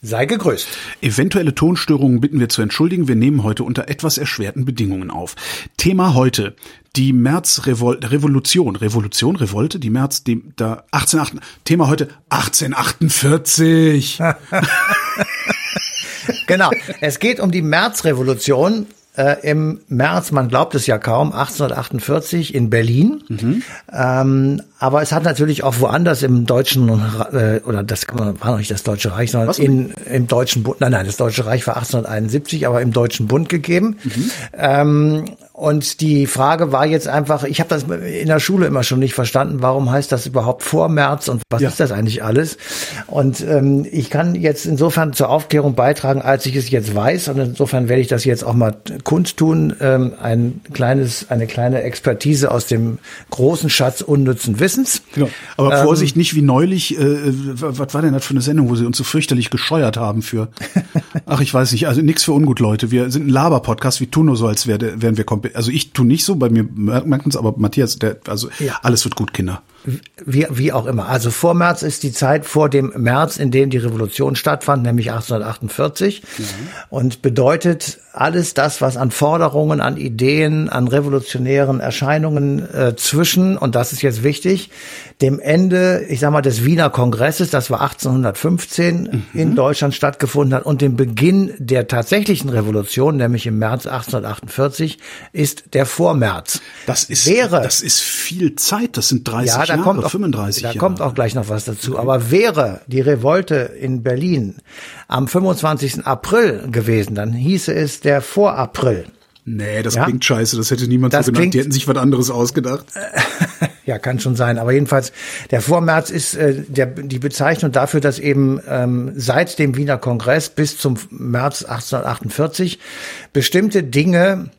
[0.00, 0.68] Sei gegrüßt.
[1.00, 3.08] Eventuelle Tonstörungen bitten wir zu entschuldigen.
[3.08, 5.34] Wir nehmen heute unter etwas erschwerten Bedingungen auf.
[5.76, 6.54] Thema heute.
[6.94, 8.76] Die Märzrevolution.
[8.76, 14.20] Revolution, Revolte, die März, die, da, 18, Thema heute 1848.
[16.46, 16.70] genau.
[17.00, 18.86] Es geht um die Märzrevolution
[19.18, 23.24] äh, im März, man glaubt es ja kaum, 1848 in Berlin.
[23.28, 23.62] Mhm.
[23.92, 28.52] Ähm, aber es hat natürlich auch woanders im deutschen äh, oder das kann man, war
[28.52, 30.80] noch nicht das Deutsche Reich, sondern in, im Deutschen Bund.
[30.80, 33.96] Nein, nein, das Deutsche Reich war 1871, aber im Deutschen Bund gegeben.
[34.04, 34.30] Mhm.
[34.56, 35.24] Ähm,
[35.58, 39.14] und die Frage war jetzt einfach, ich habe das in der Schule immer schon nicht
[39.14, 41.68] verstanden, warum heißt das überhaupt vor März und was ja.
[41.68, 42.58] ist das eigentlich alles?
[43.08, 47.26] Und ähm, ich kann jetzt insofern zur Aufklärung beitragen, als ich es jetzt weiß.
[47.30, 49.74] Und insofern werde ich das jetzt auch mal kundtun.
[49.80, 52.98] Ähm, ein kleines, eine kleine Expertise aus dem
[53.30, 55.02] großen Schatz unnützen Wissens.
[55.12, 55.28] Genau.
[55.56, 58.76] Aber ähm, Vorsicht, nicht wie neulich, äh, was war denn das für eine Sendung, wo
[58.76, 60.50] sie uns so fürchterlich gescheuert haben für,
[61.26, 62.92] ach ich weiß nicht, also nichts für ungut Leute.
[62.92, 65.92] Wir sind ein Laber-Podcast, wir tun nur so, als wäre, wären wir komplett also ich
[65.92, 68.78] tu nicht so, bei mir merkt man es, aber Matthias, der, also ja.
[68.82, 69.62] alles wird gut, Kinder.
[70.24, 71.08] Wie, wie auch immer.
[71.08, 75.10] Also vor März ist die Zeit vor dem März, in dem die Revolution stattfand, nämlich
[75.10, 76.22] 1848.
[76.22, 76.44] Mhm.
[76.90, 83.74] Und bedeutet alles das, was an Forderungen, an Ideen, an revolutionären Erscheinungen äh, zwischen, und
[83.74, 84.70] das ist jetzt wichtig,
[85.20, 89.22] dem Ende, ich sag mal, des Wiener Kongresses, das war 1815 mhm.
[89.34, 94.98] in Deutschland stattgefunden hat, und dem Beginn der tatsächlichen Revolution, nämlich im März 1848,
[95.32, 96.60] ist der Vormärz.
[96.86, 100.62] Das ist, wäre, das ist viel Zeit, das sind 30 ja, Jahre, kommt auch, 35
[100.62, 100.78] da Jahre.
[100.78, 101.92] Kommt auch gleich noch was dazu.
[101.92, 102.00] Okay.
[102.00, 104.56] Aber wäre die Revolte in Berlin
[105.08, 106.06] am 25.
[106.06, 109.06] April gewesen, dann hieße es der Vorapril.
[109.50, 110.04] Nee, das ja?
[110.04, 111.54] klingt scheiße, das hätte niemand das so genannt.
[111.54, 112.84] Die hätten sich was anderes ausgedacht.
[113.86, 114.58] ja, kann schon sein.
[114.58, 115.12] Aber jedenfalls,
[115.50, 120.50] der Vormärz ist äh, der, die Bezeichnung dafür, dass eben ähm, seit dem Wiener Kongress
[120.50, 122.78] bis zum März 1848
[123.32, 124.50] bestimmte Dinge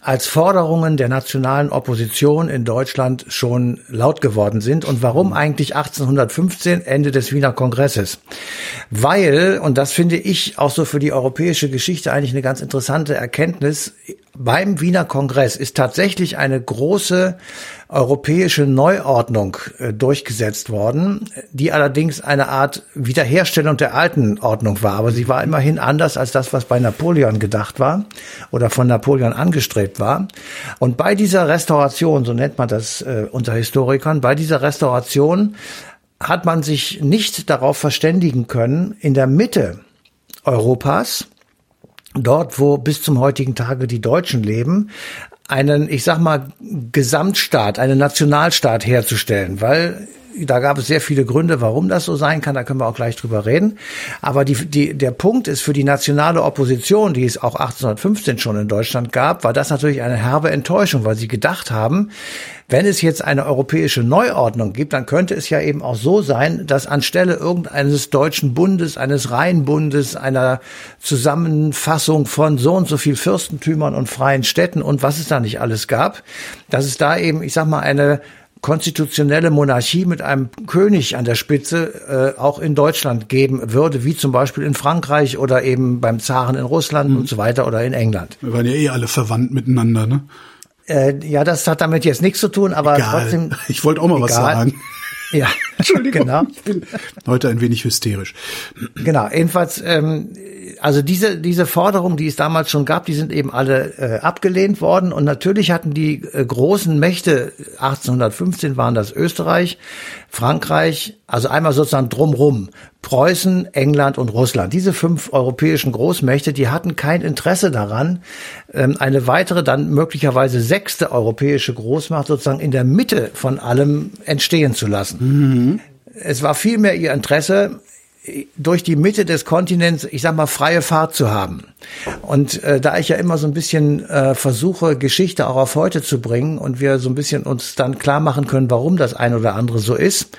[0.00, 4.84] als Forderungen der nationalen Opposition in Deutschland schon laut geworden sind.
[4.84, 8.18] Und warum eigentlich 1815, Ende des Wiener Kongresses?
[8.90, 13.14] Weil, und das finde ich auch so für die europäische Geschichte eigentlich eine ganz interessante
[13.14, 13.94] Erkenntnis,
[14.38, 17.38] beim Wiener Kongress ist tatsächlich eine große
[17.88, 24.94] europäische Neuordnung äh, durchgesetzt worden, die allerdings eine Art Wiederherstellung der alten Ordnung war.
[24.94, 28.04] Aber sie war immerhin anders als das, was bei Napoleon gedacht war
[28.50, 30.28] oder von Napoleon angestrebt war.
[30.78, 35.54] Und bei dieser Restauration, so nennt man das äh, unter Historikern, bei dieser Restauration
[36.18, 39.80] hat man sich nicht darauf verständigen können, in der Mitte
[40.44, 41.26] Europas,
[42.14, 44.90] dort, wo bis zum heutigen Tage die Deutschen leben,
[45.48, 46.48] einen, ich sag mal,
[46.92, 50.08] Gesamtstaat, einen Nationalstaat herzustellen, weil
[50.44, 52.54] da gab es sehr viele Gründe, warum das so sein kann.
[52.54, 53.78] Da können wir auch gleich drüber reden.
[54.20, 58.58] Aber die, die, der Punkt ist für die nationale Opposition, die es auch 1815 schon
[58.58, 62.10] in Deutschland gab, war das natürlich eine herbe Enttäuschung, weil sie gedacht haben,
[62.68, 66.66] wenn es jetzt eine europäische Neuordnung gibt, dann könnte es ja eben auch so sein,
[66.66, 70.60] dass anstelle irgendeines deutschen Bundes, eines Rheinbundes, einer
[70.98, 75.60] Zusammenfassung von so und so viel Fürstentümern und freien Städten und was es da nicht
[75.60, 76.24] alles gab,
[76.68, 78.20] dass es da eben, ich sag mal, eine
[78.60, 84.16] konstitutionelle Monarchie mit einem König an der Spitze äh, auch in Deutschland geben würde, wie
[84.16, 87.16] zum Beispiel in Frankreich oder eben beim Zaren in Russland mhm.
[87.18, 88.38] und so weiter oder in England.
[88.40, 90.22] Wir waren ja eh alle verwandt miteinander, ne?
[90.88, 93.22] Äh, ja, das hat damit jetzt nichts zu tun, aber egal.
[93.22, 93.50] trotzdem.
[93.68, 94.28] Ich wollte auch mal egal.
[94.28, 94.74] was sagen.
[95.32, 96.26] Ja, Entschuldigung.
[96.26, 96.44] Genau.
[96.48, 96.82] Ich bin
[97.26, 98.32] heute ein wenig hysterisch.
[98.94, 99.28] Genau.
[99.28, 100.28] Jedenfalls, ähm,
[100.86, 104.80] also diese diese Forderungen, die es damals schon gab, die sind eben alle äh, abgelehnt
[104.80, 105.12] worden.
[105.12, 107.50] Und natürlich hatten die äh, großen Mächte
[107.80, 109.78] 1815 waren das Österreich,
[110.28, 112.68] Frankreich, also einmal sozusagen drumrum
[113.02, 114.72] Preußen, England und Russland.
[114.72, 118.22] Diese fünf europäischen Großmächte, die hatten kein Interesse daran,
[118.72, 124.72] ähm, eine weitere, dann möglicherweise sechste europäische Großmacht sozusagen in der Mitte von allem entstehen
[124.72, 125.18] zu lassen.
[125.18, 125.80] Mhm.
[126.14, 127.80] Es war vielmehr ihr Interesse,
[128.56, 131.64] durch die Mitte des Kontinents, ich sag mal, freie Fahrt zu haben.
[132.22, 136.02] Und äh, da ich ja immer so ein bisschen äh, versuche, Geschichte auch auf heute
[136.02, 139.38] zu bringen und wir so ein bisschen uns dann klar machen können, warum das eine
[139.38, 140.36] oder andere so ist.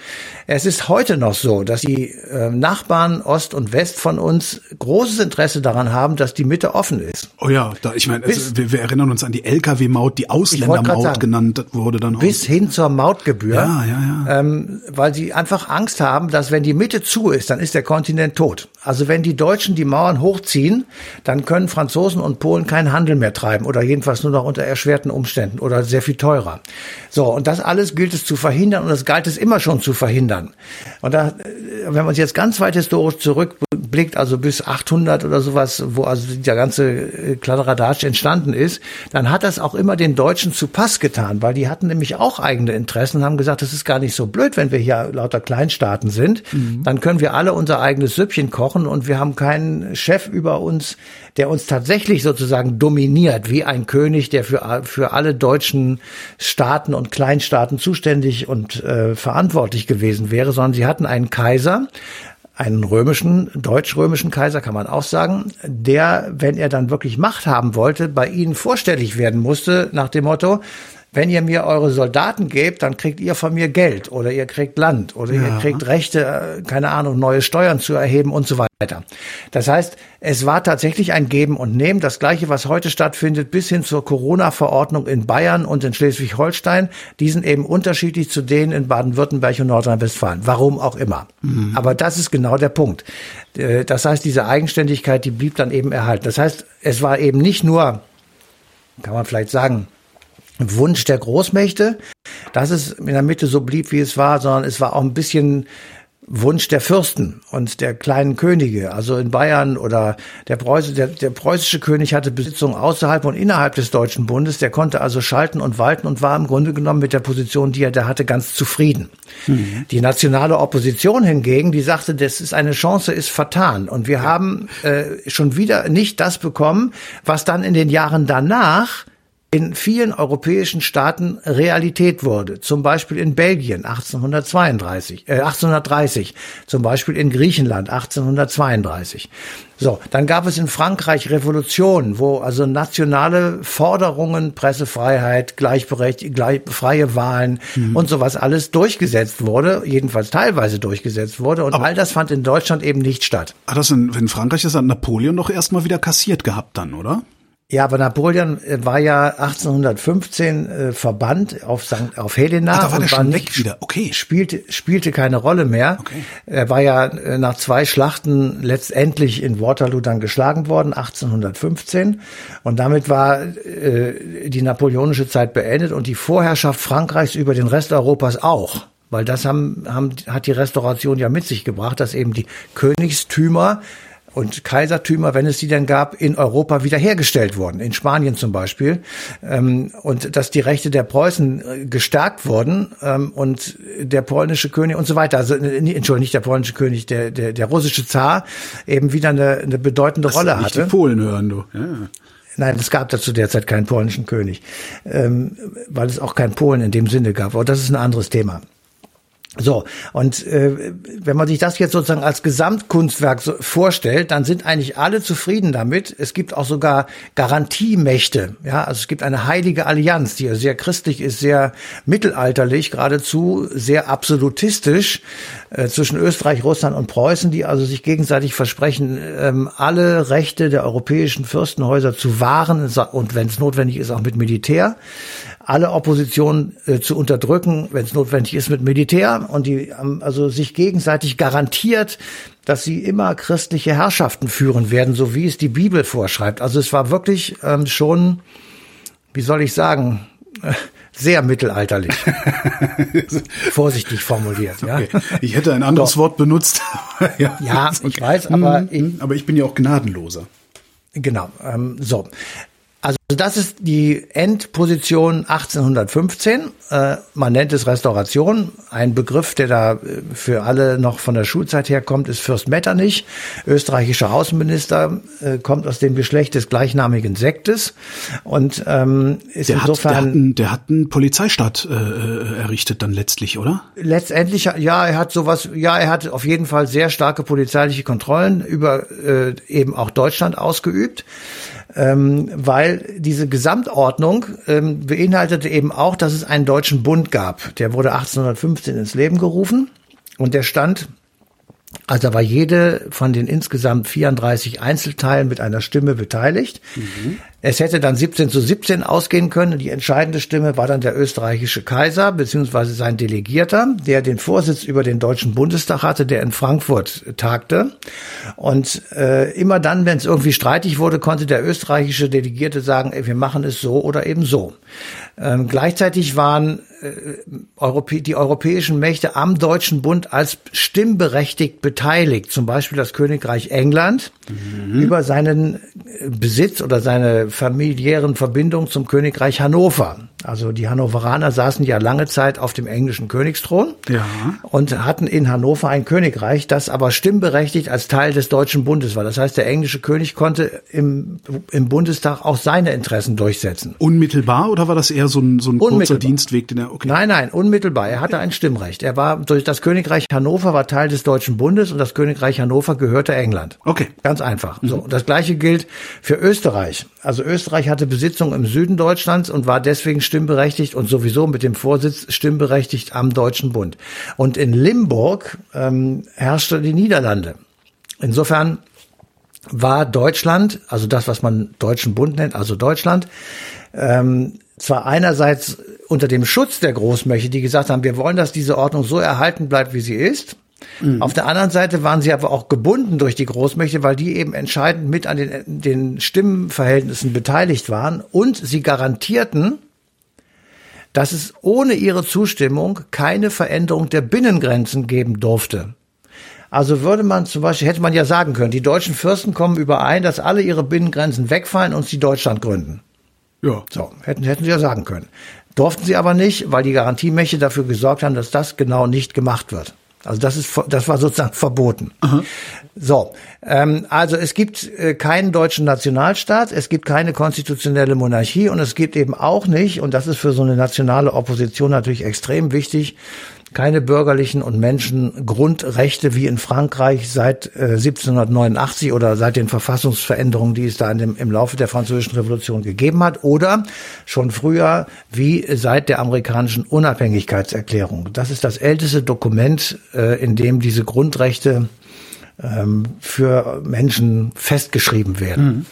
[0.50, 5.20] Es ist heute noch so, dass die äh, Nachbarn Ost und West von uns großes
[5.20, 7.32] Interesse daran haben, dass die Mitte offen ist.
[7.42, 11.20] Oh ja, da, ich meine, also, wir, wir erinnern uns an die Lkw-Maut, die Ausländermaut
[11.20, 12.22] genannt wurde dann auch.
[12.22, 13.56] Bis hin zur Mautgebühr.
[13.56, 14.40] Ja, ja, ja.
[14.40, 17.84] Ähm, weil sie einfach Angst haben, dass wenn die Mitte zu ist, dann ist der
[17.84, 18.70] Kontinent tot.
[18.84, 20.86] Also wenn die Deutschen die Mauern hochziehen,
[21.26, 25.12] dann können Franzosen und Polen keinen Handel mehr treiben oder jedenfalls nur noch unter erschwerten
[25.12, 26.62] Umständen oder sehr viel teurer.
[27.10, 29.94] So, und das alles gilt es zu verhindern und das galt es immer schon zu
[29.94, 30.54] verhindern.
[31.02, 31.34] Und da,
[31.86, 36.36] wenn man uns jetzt ganz weit historisch zurückblickt, also bis 800 oder sowas, wo also
[36.36, 38.82] der ganze äh, Kladderadatsch entstanden ist,
[39.12, 42.40] dann hat das auch immer den Deutschen zu Pass getan, weil die hatten nämlich auch
[42.40, 45.40] eigene Interessen und haben gesagt, das ist gar nicht so blöd, wenn wir hier lauter
[45.40, 46.44] Kleinstaaten sind.
[46.54, 46.84] Mhm.
[46.84, 50.98] Dann können wir alle unser eigenes Süppchen kochen und wir haben keinen Chef über uns,
[51.38, 56.00] der uns tatsächlich sozusagen dominiert, wie ein König, der für, für alle deutschen
[56.38, 61.88] Staaten und Kleinstaaten zuständig und äh, verantwortlich gewesen wäre, sondern sie hatten einen Kaiser,
[62.56, 67.76] einen römischen, deutsch-römischen Kaiser kann man auch sagen, der, wenn er dann wirklich Macht haben
[67.76, 70.62] wollte, bei ihnen vorstellig werden musste nach dem Motto,
[71.12, 74.78] wenn ihr mir eure Soldaten gebt, dann kriegt ihr von mir Geld oder ihr kriegt
[74.78, 75.48] Land oder ja.
[75.48, 79.04] ihr kriegt Rechte, äh, keine Ahnung, neue Steuern zu erheben und so weiter.
[79.52, 82.00] Das heißt, es war tatsächlich ein Geben und Nehmen.
[82.00, 86.90] Das Gleiche, was heute stattfindet, bis hin zur Corona-Verordnung in Bayern und in Schleswig-Holstein,
[87.20, 90.42] die sind eben unterschiedlich zu denen in Baden-Württemberg und Nordrhein-Westfalen.
[90.44, 91.28] Warum auch immer.
[91.42, 91.72] Mhm.
[91.76, 93.06] Aber das ist genau der Punkt.
[93.58, 96.26] Äh, das heißt, diese Eigenständigkeit, die blieb dann eben erhalten.
[96.26, 98.02] Das heißt, es war eben nicht nur,
[99.02, 99.88] kann man vielleicht sagen,
[100.60, 101.98] Wunsch der Großmächte,
[102.54, 105.14] dass es in der Mitte so blieb, wie es war, sondern es war auch ein
[105.14, 105.68] bisschen
[106.30, 110.18] Wunsch der Fürsten und der kleinen Könige, also in Bayern oder
[110.50, 114.70] der, Preuß, der, der preußische König hatte Besitzung außerhalb und innerhalb des Deutschen Bundes, der
[114.70, 117.92] konnte also schalten und walten und war im Grunde genommen mit der Position, die er
[117.92, 119.10] da hatte, ganz zufrieden.
[119.48, 119.86] Mhm.
[119.90, 124.68] Die nationale Opposition hingegen, die sagte, das ist eine Chance, ist vertan und wir haben
[124.84, 126.92] äh, schon wieder nicht das bekommen,
[127.24, 129.06] was dann in den Jahren danach
[129.50, 132.60] in vielen europäischen Staaten Realität wurde.
[132.60, 136.36] Zum Beispiel in Belgien 1832, äh, 1830,
[136.66, 139.30] zum Beispiel in Griechenland 1832.
[139.78, 147.16] So, dann gab es in Frankreich Revolutionen, wo also nationale Forderungen, Pressefreiheit, Gleichberechtigung, gleich, freie
[147.16, 147.96] Wahlen mhm.
[147.96, 151.64] und sowas alles durchgesetzt wurde, jedenfalls teilweise durchgesetzt wurde.
[151.64, 153.56] Und Aber all das fand in Deutschland eben nicht statt.
[153.66, 157.22] Hat das in, in Frankreich das an Napoleon doch erstmal wieder kassiert gehabt dann, oder?
[157.70, 162.18] Ja, aber Napoleon äh, war ja 1815 äh, verbannt auf St.
[162.18, 163.76] auf Helena Ach, da war und war nicht, wieder.
[163.82, 164.14] Okay.
[164.14, 165.98] spielte spielte keine Rolle mehr.
[166.00, 166.24] Okay.
[166.46, 172.22] Er war ja äh, nach zwei Schlachten letztendlich in Waterloo dann geschlagen worden 1815
[172.64, 177.92] und damit war äh, die napoleonische Zeit beendet und die Vorherrschaft Frankreichs über den Rest
[177.92, 178.88] Europas auch.
[179.10, 183.82] Weil das haben, haben, hat die Restauration ja mit sich gebracht, dass eben die Königstümer
[184.38, 189.00] und Kaisertümer, wenn es die denn gab, in Europa wiederhergestellt wurden, in Spanien zum Beispiel,
[189.42, 194.96] ähm, und dass die Rechte der Preußen äh, gestärkt wurden ähm, und der polnische König
[194.96, 198.46] und so weiter, also äh, Entschuldigung, nicht der polnische König, der der, der russische Zar
[198.86, 200.84] eben wieder eine, eine bedeutende Rolle nicht hatte.
[200.84, 201.64] Die Polen hören du.
[201.74, 202.10] Ja.
[202.58, 204.62] Nein, es gab dazu derzeit keinen polnischen König,
[205.06, 205.58] ähm,
[205.90, 207.56] weil es auch keinen Polen in dem Sinne gab.
[207.56, 208.62] Aber das ist ein anderes Thema.
[209.60, 209.84] So,
[210.14, 214.98] und äh, wenn man sich das jetzt sozusagen als Gesamtkunstwerk so vorstellt, dann sind eigentlich
[214.98, 216.16] alle zufrieden damit.
[216.18, 218.56] Es gibt auch sogar Garantiemächte.
[218.64, 221.74] Ja, also es gibt eine heilige Allianz, die sehr christlich ist, sehr
[222.06, 225.22] mittelalterlich, geradezu sehr absolutistisch
[225.70, 230.84] äh, zwischen Österreich, Russland und Preußen, die also sich gegenseitig versprechen, ähm, alle Rechte der
[230.84, 234.96] europäischen Fürstenhäuser zu wahren und wenn es notwendig ist, auch mit Militär
[235.68, 239.50] alle Opposition äh, zu unterdrücken, wenn es notwendig ist, mit Militär.
[239.52, 242.18] Und die haben also sich gegenseitig garantiert,
[242.64, 246.62] dass sie immer christliche Herrschaften führen werden, so wie es die Bibel vorschreibt.
[246.62, 248.40] Also es war wirklich ähm, schon,
[249.34, 250.26] wie soll ich sagen,
[251.12, 252.16] sehr mittelalterlich.
[253.72, 254.82] Vorsichtig formuliert.
[254.84, 255.00] Ja.
[255.00, 255.10] Okay.
[255.42, 256.18] Ich hätte ein anderes Doch.
[256.18, 256.82] Wort benutzt.
[257.40, 258.08] ja, ja okay.
[258.08, 260.48] ich weiß, aber ich, aber ich bin ja auch gnadenloser.
[261.12, 261.50] Genau.
[261.62, 262.30] Ähm, so.
[263.02, 266.72] Also das ist die Endposition 1815.
[266.90, 268.72] Äh, man nennt es Restauration.
[268.90, 269.98] Ein Begriff, der da äh,
[270.34, 273.26] für alle noch von der Schulzeit herkommt, ist Fürst Metternich,
[273.68, 277.94] österreichischer Außenminister, äh, kommt aus dem Geschlecht des gleichnamigen Sektes
[278.44, 282.58] und ähm, ist Der hat, insofern der, hat einen, der hat einen Polizeistaat äh, äh,
[282.62, 283.84] errichtet dann letztlich, oder?
[283.96, 288.62] letztendlich, ja, er hat sowas, ja, er hat auf jeden Fall sehr starke polizeiliche Kontrollen
[288.62, 291.26] über äh, eben auch Deutschland ausgeübt,
[291.96, 297.76] ähm, weil diese Gesamtordnung ähm, beinhaltete eben auch, dass es einen deutschen Bund gab.
[297.76, 299.90] Der wurde 1815 ins Leben gerufen
[300.38, 301.08] und der stand
[302.06, 306.82] also war jede von den insgesamt 34 Einzelteilen mit einer Stimme beteiligt.
[307.70, 309.78] Es hätte dann 17 zu 17 ausgehen können.
[309.78, 315.04] Die entscheidende Stimme war dann der österreichische Kaiser beziehungsweise sein Delegierter, der den Vorsitz über
[315.04, 317.92] den Deutschen Bundestag hatte, der in Frankfurt tagte.
[318.56, 323.28] Und äh, immer dann, wenn es irgendwie streitig wurde, konnte der österreichische Delegierte sagen, ey,
[323.28, 324.72] wir machen es so oder eben so.
[325.38, 332.98] Ähm, gleichzeitig waren äh, die europäischen Mächte am Deutschen Bund als stimmberechtigt beteiligt, zum Beispiel
[332.98, 334.32] das Königreich England
[334.94, 340.18] über seinen äh, Besitz oder seine familiären Verbindungen zum Königreich Hannover.
[340.44, 344.24] Also die Hannoveraner saßen ja lange Zeit auf dem englischen Königsthron Ja.
[344.62, 349.24] und hatten in Hannover ein Königreich, das aber stimmberechtigt als Teil des Deutschen Bundes war.
[349.24, 351.40] Das heißt, der englische König konnte im,
[351.72, 353.96] im Bundestag auch seine Interessen durchsetzen.
[353.98, 356.20] Unmittelbar oder war das eher so ein, so ein kurzer.
[356.20, 357.08] Dienstweg, den er, okay.
[357.08, 358.08] Nein, nein, unmittelbar.
[358.08, 359.02] Er hatte ein Stimmrecht.
[359.02, 362.96] Er war durch das Königreich Hannover war Teil des Deutschen Bundes und das Königreich Hannover
[362.96, 363.80] gehörte England.
[363.84, 364.08] Okay.
[364.22, 364.78] Ganz einfach.
[364.84, 365.88] So, das gleiche gilt
[366.22, 367.08] für Österreich.
[367.24, 371.76] Also Österreich hatte Besitzung im Süden Deutschlands und war deswegen stimmberechtigt und sowieso mit dem
[371.76, 373.98] Vorsitz stimmberechtigt am Deutschen Bund.
[374.36, 377.56] Und in Limburg ähm, herrschte die Niederlande.
[378.20, 378.80] Insofern
[379.70, 383.28] war Deutschland, also das, was man Deutschen Bund nennt, also Deutschland,
[383.94, 385.78] ähm, zwar einerseits
[386.08, 389.70] unter dem Schutz der Großmächte, die gesagt haben, wir wollen, dass diese Ordnung so erhalten
[389.70, 390.56] bleibt, wie sie ist.
[391.20, 394.54] Auf der anderen Seite waren sie aber auch gebunden durch die Großmächte, weil die eben
[394.54, 399.80] entscheidend mit an den, den Stimmenverhältnissen beteiligt waren und sie garantierten,
[401.14, 405.96] dass es ohne ihre Zustimmung keine Veränderung der Binnengrenzen geben durfte.
[406.70, 410.22] Also würde man zum Beispiel, hätte man ja sagen können, die deutschen Fürsten kommen überein,
[410.22, 413.02] dass alle ihre Binnengrenzen wegfallen und sie Deutschland gründen.
[413.62, 413.84] Ja.
[413.92, 415.28] So, hätten, hätten sie ja sagen können.
[415.76, 419.72] Durften sie aber nicht, weil die Garantiemächte dafür gesorgt haben, dass das genau nicht gemacht
[419.72, 419.94] wird.
[420.28, 422.12] Also das ist, das war sozusagen verboten.
[422.96, 428.80] So, ähm, also es gibt äh, keinen deutschen Nationalstaat, es gibt keine konstitutionelle Monarchie und
[428.80, 432.72] es gibt eben auch nicht, und das ist für so eine nationale Opposition natürlich extrem
[432.72, 433.16] wichtig,
[433.74, 440.86] keine bürgerlichen und Menschengrundrechte wie in Frankreich seit äh, 1789 oder seit den Verfassungsveränderungen, die
[440.86, 443.84] es da dem, im Laufe der Französischen Revolution gegeben hat, oder
[444.26, 448.30] schon früher wie seit der amerikanischen Unabhängigkeitserklärung.
[448.34, 451.90] Das ist das älteste Dokument, äh, in dem diese Grundrechte
[452.62, 455.86] ähm, für Menschen festgeschrieben werden.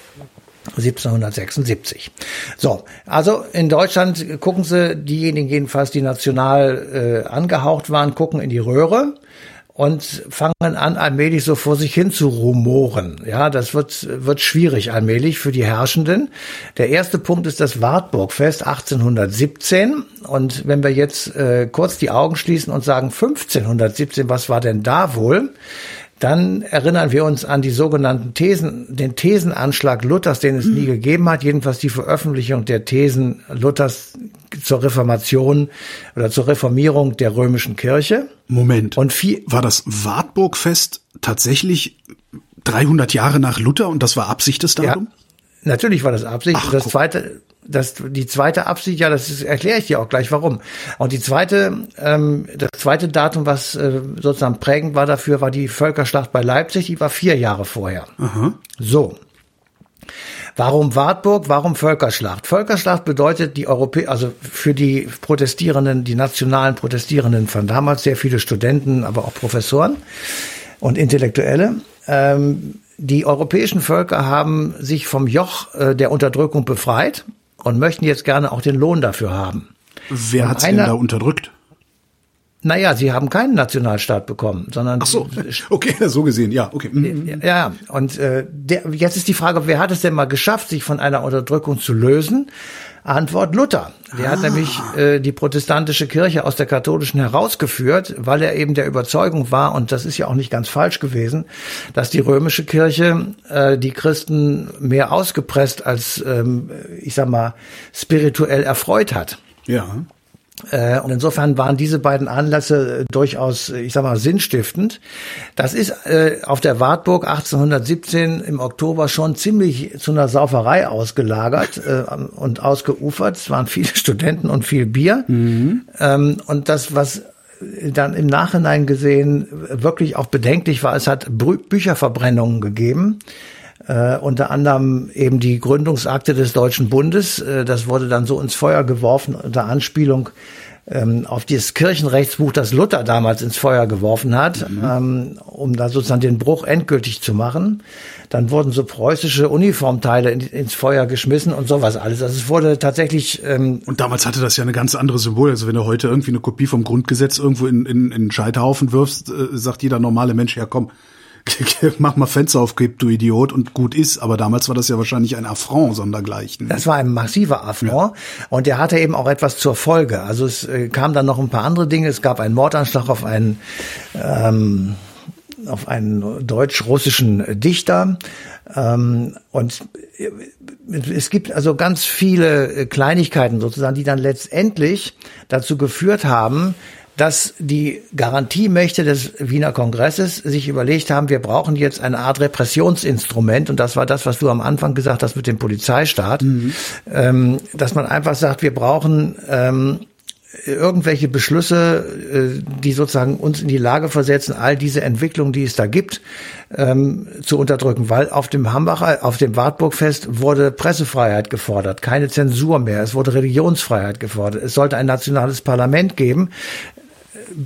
[0.69, 2.11] 1776.
[2.57, 8.49] So, also in Deutschland gucken Sie, diejenigen jedenfalls, die national äh, angehaucht waren, gucken in
[8.49, 9.13] die Röhre
[9.75, 13.21] und fangen an, allmählich so vor sich hin zu rumoren.
[13.27, 16.29] Ja, das wird, wird schwierig allmählich für die Herrschenden.
[16.77, 20.05] Der erste Punkt ist das Wartburgfest 1817.
[20.25, 24.81] Und wenn wir jetzt äh, kurz die Augen schließen und sagen 1517, was war denn
[24.81, 25.49] da wohl?
[26.25, 31.29] Dann erinnern wir uns an die sogenannten Thesen, den Thesenanschlag Luthers, den es nie gegeben
[31.29, 34.13] hat, jedenfalls die Veröffentlichung der Thesen Luthers
[34.63, 35.69] zur Reformation
[36.15, 38.27] oder zur Reformierung der römischen Kirche.
[38.47, 38.97] Moment.
[38.97, 41.99] Und viel, war das Wartburgfest tatsächlich
[42.63, 45.09] 300 Jahre nach Luther und das war Absicht des ja, Datum?
[45.61, 46.57] natürlich war das Absicht.
[46.59, 50.61] Ach, das zweite, das, die zweite Absicht, ja, das erkläre ich dir auch gleich warum.
[50.97, 55.67] Und die zweite, ähm, das zweite Datum, was äh, sozusagen prägend war dafür, war die
[55.67, 58.05] Völkerschlacht bei Leipzig, die war vier Jahre vorher.
[58.79, 59.17] So.
[60.55, 61.49] Warum Wartburg?
[61.49, 62.47] Warum Völkerschlacht?
[62.47, 68.39] Völkerschlacht bedeutet die Europä also für die Protestierenden, die nationalen Protestierenden von damals, sehr viele
[68.39, 69.97] Studenten, aber auch Professoren
[70.79, 71.75] und Intellektuelle.
[72.07, 77.25] Ähm, die europäischen Völker haben sich vom Joch äh, der Unterdrückung befreit
[77.65, 79.69] und möchten jetzt gerne auch den Lohn dafür haben.
[80.09, 81.51] Wer hat's denn da unterdrückt?
[82.61, 84.99] Naja, sie haben keinen Nationalstaat bekommen, sondern.
[85.01, 85.27] Ach so,
[85.69, 86.89] okay, so gesehen, ja, okay.
[86.91, 87.41] Mhm.
[87.43, 90.83] Ja, und äh, der, jetzt ist die Frage, wer hat es denn mal geschafft, sich
[90.83, 92.51] von einer Unterdrückung zu lösen?
[93.05, 93.91] Antwort Luther.
[94.17, 94.31] Der ah.
[94.31, 99.51] hat nämlich äh, die protestantische Kirche aus der katholischen herausgeführt, weil er eben der Überzeugung
[99.51, 101.45] war, und das ist ja auch nicht ganz falsch gewesen,
[101.93, 107.53] dass die römische Kirche äh, die Christen mehr ausgepresst als, ähm, ich sag mal,
[107.93, 109.37] spirituell erfreut hat.
[109.67, 109.85] Ja.
[110.71, 115.01] Äh, und insofern waren diese beiden Anlässe äh, durchaus, äh, ich sag mal, sinnstiftend.
[115.55, 115.93] Das ist
[116.43, 121.81] auf der Wartburg 1817 im Oktober schon ziemlich zu einer Sauferei ausgelagert
[122.35, 123.37] und ausgeufert.
[123.37, 125.25] Es waren viele Studenten und viel Bier.
[125.27, 125.81] Mhm.
[125.99, 127.23] Ähm, und das, was
[127.61, 133.19] dann im Nachhinein gesehen wirklich auch bedenklich war, es hat Bücherverbrennungen gegeben
[133.87, 137.39] äh, unter anderem eben die Gründungsakte des Deutschen Bundes.
[137.39, 140.29] Äh, das wurde dann so ins Feuer geworfen unter Anspielung
[140.87, 144.81] ähm, auf dieses Kirchenrechtsbuch, das Luther damals ins Feuer geworfen hat, mhm.
[144.83, 147.81] ähm, um da sozusagen den Bruch endgültig zu machen.
[148.29, 152.21] Dann wurden so preußische Uniformteile in, ins Feuer geschmissen und sowas alles.
[152.21, 153.41] Also es wurde tatsächlich.
[153.43, 155.49] Ähm, und damals hatte das ja eine ganz andere Symbol.
[155.49, 159.29] Also wenn du heute irgendwie eine Kopie vom Grundgesetz irgendwo in, in, in Scheiterhaufen wirfst,
[159.29, 160.91] äh, sagt jeder normale Mensch, ja komm,
[161.99, 164.17] mach mal Fenster auf, du Idiot, und gut ist.
[164.17, 166.67] Aber damals war das ja wahrscheinlich ein Affront sondergleichen.
[166.67, 168.15] Das war ein massiver Affront.
[168.15, 168.47] Ja.
[168.49, 170.21] Und der hatte eben auch etwas zur Folge.
[170.21, 172.07] Also es äh, kam dann noch ein paar andere Dinge.
[172.07, 173.59] Es gab einen Mordanschlag auf einen,
[174.15, 174.95] ähm,
[175.67, 178.17] auf einen deutsch-russischen Dichter.
[178.75, 179.87] Ähm, und
[180.17, 180.29] äh,
[181.13, 185.15] es gibt also ganz viele äh, Kleinigkeiten sozusagen, die dann letztendlich
[185.47, 186.73] dazu geführt haben,
[187.17, 193.69] dass die Garantiemächte des Wiener Kongresses sich überlegt haben, wir brauchen jetzt eine Art Repressionsinstrument
[193.69, 196.73] und das war das, was du am Anfang gesagt hast mit dem Polizeistaat, mhm.
[197.11, 199.99] ähm, dass man einfach sagt, wir brauchen ähm,
[200.65, 205.75] irgendwelche Beschlüsse, äh, die sozusagen uns in die Lage versetzen, all diese Entwicklungen, die es
[205.75, 206.21] da gibt,
[206.75, 208.09] ähm, zu unterdrücken.
[208.09, 213.33] Weil auf dem Hambacher, auf dem Wartburgfest wurde Pressefreiheit gefordert, keine Zensur mehr, es wurde
[213.33, 216.49] Religionsfreiheit gefordert, es sollte ein nationales Parlament geben,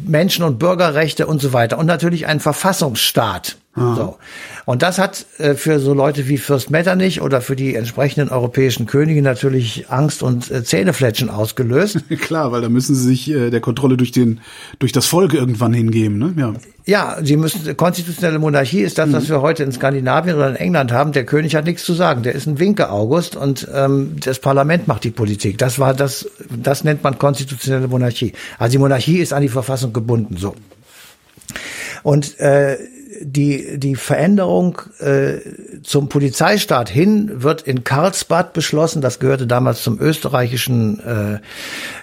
[0.05, 3.57] Menschen- und Bürgerrechte und so weiter und natürlich ein Verfassungsstaat.
[3.75, 3.95] Ah.
[3.95, 4.17] So.
[4.65, 8.85] Und das hat äh, für so Leute wie Fürst Metternich oder für die entsprechenden europäischen
[8.85, 11.99] Könige natürlich Angst und äh, Zähnefletschen ausgelöst.
[12.21, 14.41] Klar, weil da müssen sie sich äh, der Kontrolle durch den
[14.79, 16.33] durch das Volk irgendwann hingeben, ne?
[16.37, 16.53] Ja.
[16.85, 19.13] Ja, sie müssen konstitutionelle Monarchie ist das, mhm.
[19.13, 21.11] was wir heute in Skandinavien oder in England haben.
[21.11, 22.23] Der König hat nichts zu sagen.
[22.23, 25.59] Der ist ein Winke August und ähm, das Parlament macht die Politik.
[25.59, 28.33] Das war das, das nennt man konstitutionelle Monarchie.
[28.57, 30.37] Also die Monarchie ist an die Verfassung gebunden.
[30.37, 30.55] So.
[32.03, 32.77] Und äh,
[33.21, 35.39] die, die Veränderung äh,
[35.81, 39.01] zum Polizeistaat hin wird in Karlsbad beschlossen.
[39.01, 41.39] Das gehörte damals zum österreichischen äh,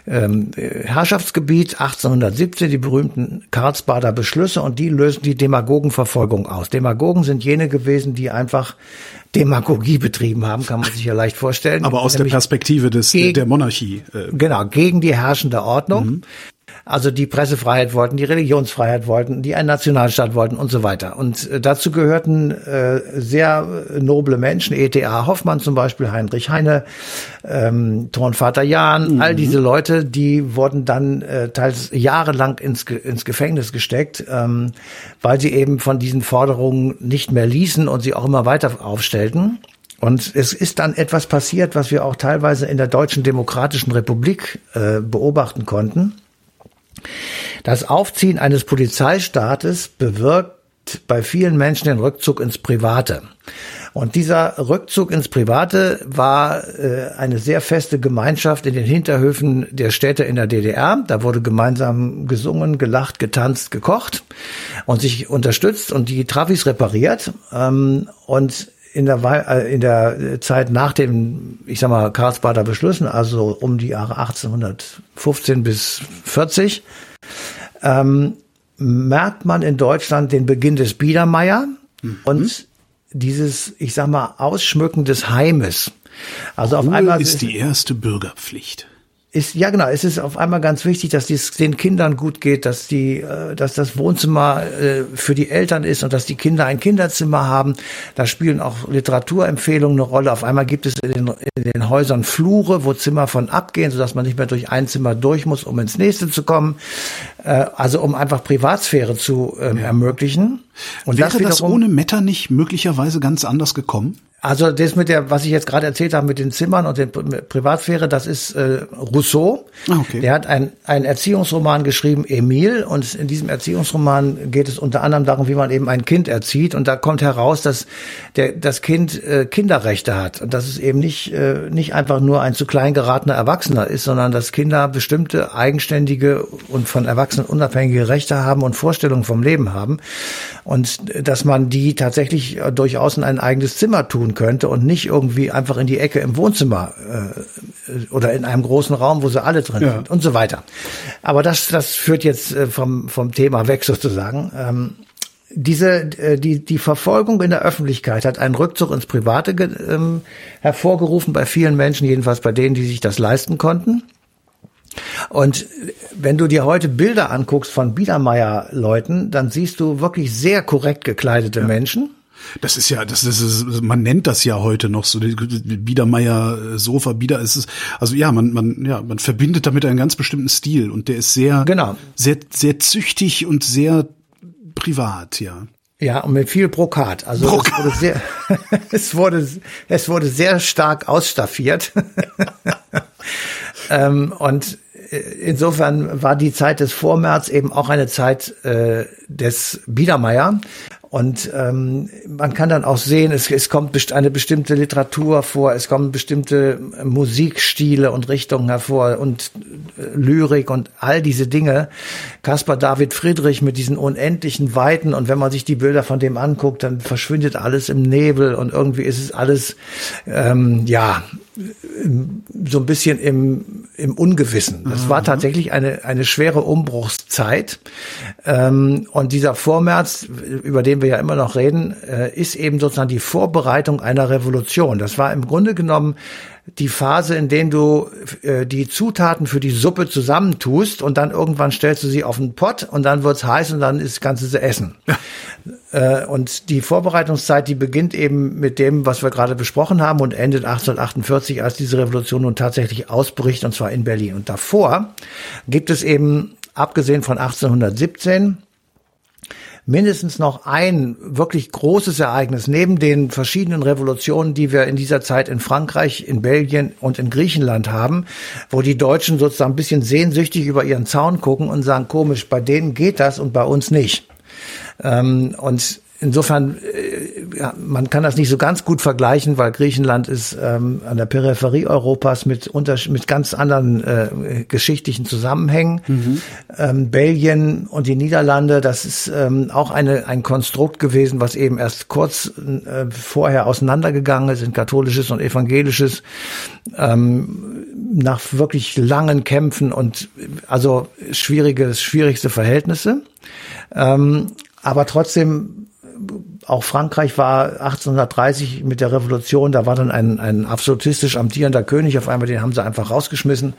[0.09, 6.71] ähm, Herrschaftsgebiet 1817, die berühmten Karlsbader Beschlüsse und die lösen die Demagogenverfolgung aus.
[6.71, 8.75] Demagogen sind jene gewesen, die einfach
[9.35, 11.85] Demagogie betrieben haben, kann man sich ja leicht vorstellen.
[11.85, 14.03] Aber aus der Perspektive des, gegen, der Monarchie.
[14.13, 14.33] Äh.
[14.33, 16.07] Genau, gegen die herrschende Ordnung.
[16.07, 16.23] Mhm
[16.85, 21.17] also die Pressefreiheit wollten, die Religionsfreiheit wollten, die einen Nationalstaat wollten und so weiter.
[21.17, 23.67] Und äh, dazu gehörten äh, sehr
[23.99, 25.27] noble Menschen, E.T.A.
[25.27, 26.85] Hoffmann zum Beispiel, Heinrich Heine,
[27.45, 29.21] ähm, Turnvater Jahn, mhm.
[29.21, 34.73] all diese Leute, die wurden dann äh, teils jahrelang ins, ins Gefängnis gesteckt, ähm,
[35.23, 39.59] weil sie eben von diesen Forderungen nicht mehr ließen und sie auch immer weiter aufstellten.
[40.01, 44.59] Und es ist dann etwas passiert, was wir auch teilweise in der Deutschen Demokratischen Republik
[44.75, 46.15] äh, beobachten konnten.
[47.63, 50.57] Das Aufziehen eines Polizeistaates bewirkt
[51.09, 53.23] bei vielen Menschen den Rückzug ins Private.
[53.93, 59.91] Und dieser Rückzug ins Private war äh, eine sehr feste Gemeinschaft in den Hinterhöfen der
[59.91, 61.03] Städte in der DDR.
[61.07, 64.23] Da wurde gemeinsam gesungen, gelacht, getanzt, gekocht
[64.85, 67.33] und sich unterstützt und die Travis repariert.
[67.53, 73.07] Ähm, und in der, äh, in der Zeit nach dem, ich sag mal, Karlsbader Beschlüssen,
[73.07, 76.83] also um die Jahre 1815 bis 40,
[77.83, 78.39] ähm,
[78.79, 81.67] merkt man in Deutschland den Beginn des Biedermeier
[82.03, 82.19] mhm.
[82.25, 82.67] und
[83.13, 85.93] dieses, ich sag mal, Ausschmücken des Heimes.
[86.57, 88.87] Also Ruhe auf einmal ist die erste Bürgerpflicht
[89.37, 92.65] ist ja genau, es ist auf einmal ganz wichtig, dass es den Kindern gut geht,
[92.65, 96.65] dass die, äh, dass das Wohnzimmer äh, für die Eltern ist und dass die Kinder
[96.65, 97.77] ein Kinderzimmer haben.
[98.15, 100.33] Da spielen auch Literaturempfehlungen eine Rolle.
[100.33, 104.15] Auf einmal gibt es in den, in den Häusern Flure, wo Zimmer von abgehen, sodass
[104.15, 106.77] man nicht mehr durch ein Zimmer durch muss, um ins nächste zu kommen.
[107.45, 109.85] Äh, also um einfach Privatsphäre zu ähm, ja.
[109.85, 110.61] ermöglichen.
[111.05, 114.19] Und Wäre das, das ohne Metternich möglicherweise ganz anders gekommen?
[114.47, 117.07] Also das mit der, was ich jetzt gerade erzählt habe mit den Zimmern und der
[117.07, 119.67] Privatsphäre, das ist äh, Rousseau.
[119.91, 120.21] Ah, okay.
[120.21, 125.25] Der hat ein, einen Erziehungsroman geschrieben, Emile, und in diesem Erziehungsroman geht es unter anderem
[125.25, 126.77] darum, wie man eben ein Kind erzieht.
[126.77, 127.89] Und da kommt heraus, dass
[128.37, 132.41] der, das Kind äh, Kinderrechte hat und dass es eben nicht äh, nicht einfach nur
[132.41, 138.09] ein zu klein geratener Erwachsener ist, sondern dass Kinder bestimmte eigenständige und von Erwachsenen unabhängige
[138.09, 139.99] Rechte haben und Vorstellungen vom Leben haben
[140.63, 145.51] und dass man die tatsächlich durchaus in ein eigenes Zimmer tun könnte und nicht irgendwie
[145.51, 146.95] einfach in die Ecke im Wohnzimmer
[147.89, 149.95] äh, oder in einem großen Raum, wo sie alle drin ja.
[149.95, 150.63] sind und so weiter.
[151.23, 154.53] Aber das, das führt jetzt äh, vom, vom Thema weg sozusagen.
[154.57, 154.95] Ähm,
[155.51, 160.23] diese, äh, die, die Verfolgung in der Öffentlichkeit hat einen Rückzug ins Private ähm,
[160.61, 164.03] hervorgerufen bei vielen Menschen, jedenfalls bei denen, die sich das leisten konnten.
[165.29, 165.67] Und
[166.15, 171.61] wenn du dir heute Bilder anguckst von Biedermeier-Leuten, dann siehst du wirklich sehr korrekt gekleidete
[171.61, 171.67] ja.
[171.67, 172.11] Menschen.
[172.61, 177.41] Das ist ja, das ist, man nennt das ja heute noch so, Biedermeier Sofa, Bieder
[177.41, 177.67] ist es,
[177.99, 181.35] also ja, man, man, ja, man verbindet damit einen ganz bestimmten Stil und der ist
[181.35, 181.97] sehr, genau.
[182.15, 184.09] sehr, sehr züchtig und sehr
[184.75, 185.67] privat, ja.
[185.99, 187.27] Ja, und mit viel Brokat.
[187.27, 187.79] Also Brokat.
[187.79, 188.23] Es, wurde sehr,
[188.93, 189.49] es wurde,
[189.89, 191.93] es wurde sehr stark ausstaffiert.
[193.91, 194.79] ähm, und
[195.11, 200.61] äh, insofern war die Zeit des Vormärz eben auch eine Zeit äh, des Biedermeier.
[201.09, 205.89] Und ähm, man kann dann auch sehen, es, es kommt eine bestimmte Literatur vor, es
[205.89, 209.53] kommen bestimmte Musikstile und Richtungen hervor und
[209.99, 211.89] äh, Lyrik und all diese Dinge.
[212.43, 216.37] Caspar David Friedrich mit diesen unendlichen Weiten und wenn man sich die Bilder von dem
[216.37, 219.77] anguckt, dann verschwindet alles im Nebel und irgendwie ist es alles
[220.27, 221.23] ähm, ja
[222.69, 224.85] so ein bisschen im, im Ungewissen.
[224.85, 225.09] Das mhm.
[225.09, 227.79] war tatsächlich eine, eine schwere Umbruchszeit.
[228.45, 230.29] Ähm, und dieser Vormärz,
[230.63, 234.99] über den wir ja immer noch reden, äh, ist eben sozusagen die Vorbereitung einer Revolution.
[234.99, 236.17] Das war im Grunde genommen
[236.79, 238.11] die Phase, in der du
[238.43, 242.55] äh, die Zutaten für die Suppe zusammentust und dann irgendwann stellst du sie auf den
[242.55, 244.97] Pott und dann wird's heiß und dann ist das Ganze zu essen.
[245.93, 250.35] Äh, und die Vorbereitungszeit, die beginnt eben mit dem, was wir gerade besprochen haben und
[250.35, 254.35] endet 1848, als diese Revolution nun tatsächlich ausbricht und zwar in Berlin.
[254.35, 255.15] Und davor
[255.69, 258.59] gibt es eben, abgesehen von 1817,
[259.87, 265.49] mindestens noch ein wirklich großes Ereignis neben den verschiedenen Revolutionen, die wir in dieser Zeit
[265.49, 268.27] in Frankreich, in Belgien und in Griechenland haben,
[268.69, 272.61] wo die Deutschen sozusagen ein bisschen sehnsüchtig über ihren Zaun gucken und sagen, komisch, bei
[272.61, 274.27] denen geht das und bei uns nicht.
[275.03, 277.26] Ähm, und insofern, äh,
[277.57, 281.27] ja, man kann das nicht so ganz gut vergleichen, weil Griechenland ist ähm, an der
[281.27, 286.03] Peripherie Europas mit, unter, mit ganz anderen äh, geschichtlichen Zusammenhängen.
[286.07, 286.43] Mhm.
[286.77, 291.79] Ähm, Belgien und die Niederlande, das ist ähm, auch eine, ein Konstrukt gewesen, was eben
[291.79, 296.23] erst kurz äh, vorher auseinandergegangen ist in katholisches und evangelisches,
[296.97, 300.29] ähm, nach wirklich langen Kämpfen und
[300.67, 303.23] also schwierige, schwierigste Verhältnisse.
[303.95, 304.49] Ähm,
[304.83, 305.87] aber trotzdem
[306.67, 312.19] auch Frankreich war 1830 mit der Revolution, da war dann ein, ein absolutistisch amtierender König,
[312.19, 313.75] auf einmal den haben sie einfach rausgeschmissen.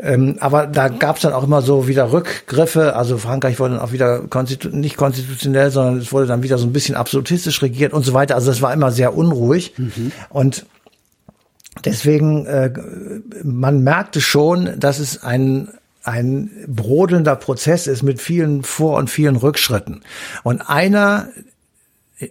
[0.00, 3.82] Ähm, aber da gab es dann auch immer so wieder Rückgriffe, also Frankreich wurde dann
[3.82, 7.92] auch wieder konstitu nicht konstitutionell, sondern es wurde dann wieder so ein bisschen absolutistisch regiert
[7.92, 8.36] und so weiter.
[8.36, 9.74] Also es war immer sehr unruhig.
[9.76, 10.12] Mhm.
[10.30, 10.66] Und
[11.84, 12.72] deswegen, äh,
[13.42, 15.68] man merkte schon, dass es ein
[16.06, 20.02] ein brodelnder Prozess ist mit vielen Vor- und vielen Rückschritten.
[20.42, 21.28] Und einer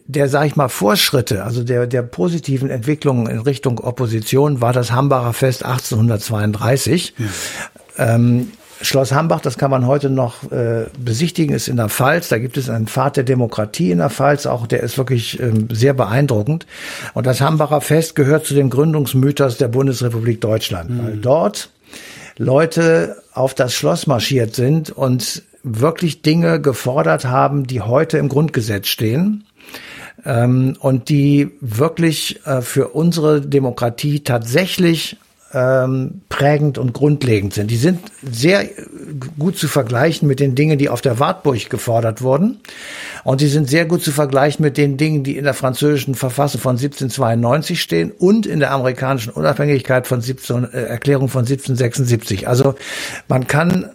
[0.06, 4.92] der, sag ich mal, Vorschritte, also der, der positiven Entwicklungen in Richtung Opposition war das
[4.92, 7.14] Hambacher Fest 1832.
[7.18, 8.16] Ja.
[8.16, 12.28] Ähm, Schloss Hambach, das kann man heute noch äh, besichtigen, ist in der Pfalz.
[12.28, 15.70] Da gibt es einen Pfad der Demokratie in der Pfalz, auch der ist wirklich ähm,
[15.72, 16.66] sehr beeindruckend.
[17.14, 21.04] Und das Hambacher Fest gehört zu dem Gründungsmythos der Bundesrepublik Deutschland, mhm.
[21.04, 21.70] weil dort
[22.38, 28.88] Leute auf das Schloss marschiert sind und wirklich Dinge gefordert haben, die heute im Grundgesetz
[28.88, 29.46] stehen
[30.26, 35.18] ähm, und die wirklich äh, für unsere Demokratie tatsächlich
[35.54, 37.70] ähm, prägend und grundlegend sind.
[37.70, 38.68] Die sind sehr
[39.38, 42.60] gut zu vergleichen mit den Dingen, die auf der Wartburg gefordert wurden.
[43.24, 46.60] Und die sind sehr gut zu vergleichen mit den Dingen, die in der französischen Verfassung
[46.60, 52.48] von 1792 stehen und in der amerikanischen Unabhängigkeit von 17, äh, Erklärung von 1776.
[52.48, 52.76] Also
[53.28, 53.92] man kann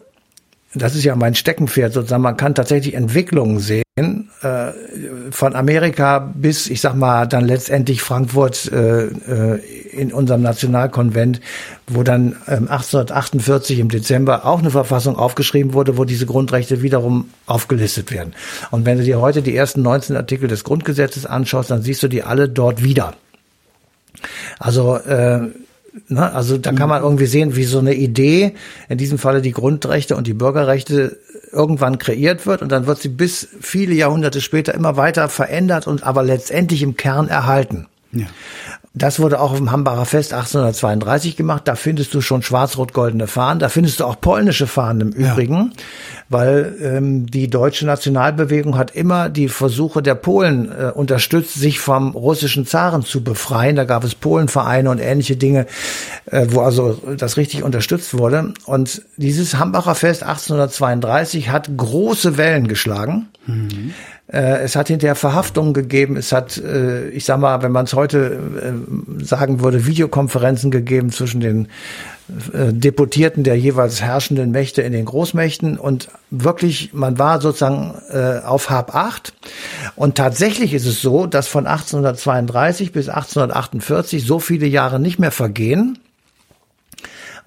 [0.75, 3.83] das ist ja mein Steckenpferd sozusagen, man kann tatsächlich Entwicklungen sehen,
[4.43, 4.73] äh,
[5.31, 11.41] von Amerika bis, ich sag mal, dann letztendlich Frankfurt äh, äh in unserem Nationalkonvent,
[11.89, 17.31] wo dann ähm, 1848 im Dezember auch eine Verfassung aufgeschrieben wurde, wo diese Grundrechte wiederum
[17.47, 18.33] aufgelistet werden.
[18.71, 22.09] Und wenn du dir heute die ersten 19 Artikel des Grundgesetzes anschaust, dann siehst du
[22.09, 23.15] die alle dort wieder.
[24.61, 25.49] Also äh,
[26.09, 26.33] Ne?
[26.33, 28.55] Also da kann man irgendwie sehen, wie so eine Idee,
[28.89, 31.19] in diesem Falle die Grundrechte und die Bürgerrechte,
[31.51, 36.03] irgendwann kreiert wird und dann wird sie bis viele Jahrhunderte später immer weiter verändert und
[36.03, 37.87] aber letztendlich im Kern erhalten.
[38.13, 38.27] Ja.
[38.99, 41.63] Das wurde auch auf dem Hambacher Fest 1832 gemacht.
[41.67, 43.61] Da findest du schon schwarz-rot-goldene Fahnen.
[43.61, 45.83] Da findest du auch polnische Fahnen im Übrigen, ja.
[46.29, 52.11] weil ähm, die deutsche Nationalbewegung hat immer die Versuche der Polen äh, unterstützt, sich vom
[52.11, 53.77] russischen Zaren zu befreien.
[53.77, 55.67] Da gab es Polenvereine und ähnliche Dinge,
[56.27, 58.53] äh, wo also das richtig unterstützt wurde.
[58.67, 63.29] Und dieses Hambacher Fest 1832 hat große Wellen geschlagen.
[63.47, 63.95] Mhm.
[64.31, 66.17] Äh, es hat hinterher Verhaftungen gegeben.
[66.17, 71.11] Es hat, äh, ich sag mal, wenn man es heute äh, sagen würde, Videokonferenzen gegeben
[71.11, 71.69] zwischen den
[72.53, 77.95] Deputierten der jeweils herrschenden Mächte in den Großmächten und wirklich, man war sozusagen
[78.45, 79.33] auf Hab 8.
[79.97, 85.31] Und tatsächlich ist es so, dass von 1832 bis 1848 so viele Jahre nicht mehr
[85.31, 85.99] vergehen,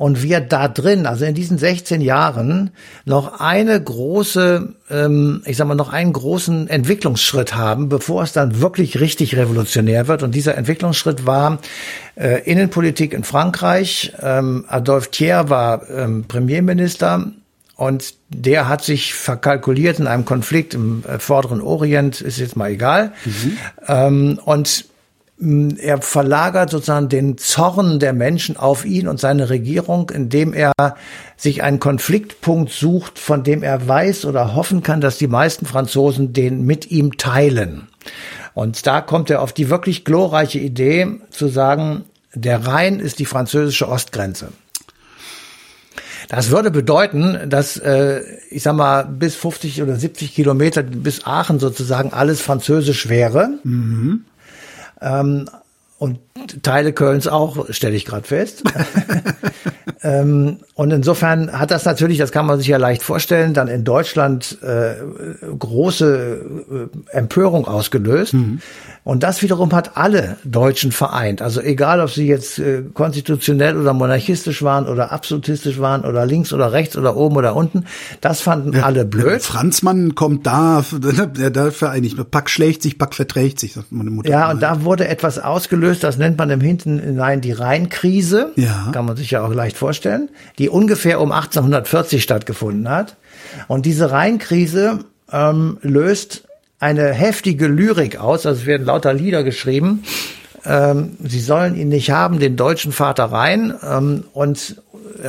[0.01, 2.71] und wir da drin, also in diesen 16 Jahren,
[3.05, 8.59] noch eine große, ähm, ich sag mal, noch einen großen Entwicklungsschritt haben, bevor es dann
[8.59, 10.23] wirklich richtig revolutionär wird.
[10.23, 11.59] Und dieser Entwicklungsschritt war
[12.15, 14.13] äh, Innenpolitik in Frankreich.
[14.19, 17.33] Ähm, Adolphe Thiers war ähm, Premierminister.
[17.75, 22.71] Und der hat sich verkalkuliert in einem Konflikt im äh, vorderen Orient, ist jetzt mal
[22.71, 23.11] egal.
[23.23, 23.57] Mhm.
[23.87, 24.85] Ähm, und
[25.79, 30.73] er verlagert sozusagen den Zorn der Menschen auf ihn und seine Regierung, indem er
[31.35, 36.33] sich einen Konfliktpunkt sucht, von dem er weiß oder hoffen kann, dass die meisten Franzosen
[36.33, 37.87] den mit ihm teilen.
[38.53, 43.25] Und da kommt er auf die wirklich glorreiche Idee zu sagen, der Rhein ist die
[43.25, 44.49] französische Ostgrenze.
[46.29, 51.59] Das würde bedeuten, dass, äh, ich sag mal, bis 50 oder 70 Kilometer bis Aachen
[51.59, 53.59] sozusagen alles französisch wäre.
[53.63, 54.23] Mhm.
[55.01, 55.49] Ähm,
[55.97, 56.19] und
[56.63, 58.63] Teile Kölns auch, stelle ich gerade fest.
[60.03, 63.83] ähm, und insofern hat das natürlich, das kann man sich ja leicht vorstellen, dann in
[63.83, 64.95] Deutschland äh,
[65.57, 68.33] große äh, Empörung ausgelöst.
[68.33, 68.59] Mhm.
[69.03, 71.41] Und das wiederum hat alle Deutschen vereint.
[71.41, 76.53] Also egal, ob sie jetzt äh, konstitutionell oder monarchistisch waren oder absolutistisch waren oder links
[76.53, 77.85] oder rechts oder oben oder unten,
[78.21, 79.41] das fanden ja, alle blöd.
[79.41, 82.17] Franzmann kommt da, der da vereinigt.
[82.29, 84.29] Pack schlägt sich, Pack verträgt sich, sagt meine Mutter.
[84.29, 88.51] Ja, und da wurde etwas ausgelöst, das nennt man im Hinten hinein die Rheinkrise.
[88.55, 88.89] Ja.
[88.91, 93.17] Kann man sich ja auch leicht vorstellen, die ungefähr um 1840 stattgefunden hat.
[93.67, 94.99] Und diese Rheinkrise
[95.31, 96.47] ähm, löst
[96.79, 100.03] eine heftige Lyrik aus, also es werden lauter Lieder geschrieben.
[100.65, 103.73] Ähm, sie sollen ihn nicht haben, den deutschen Vater rein.
[103.83, 104.81] Ähm, und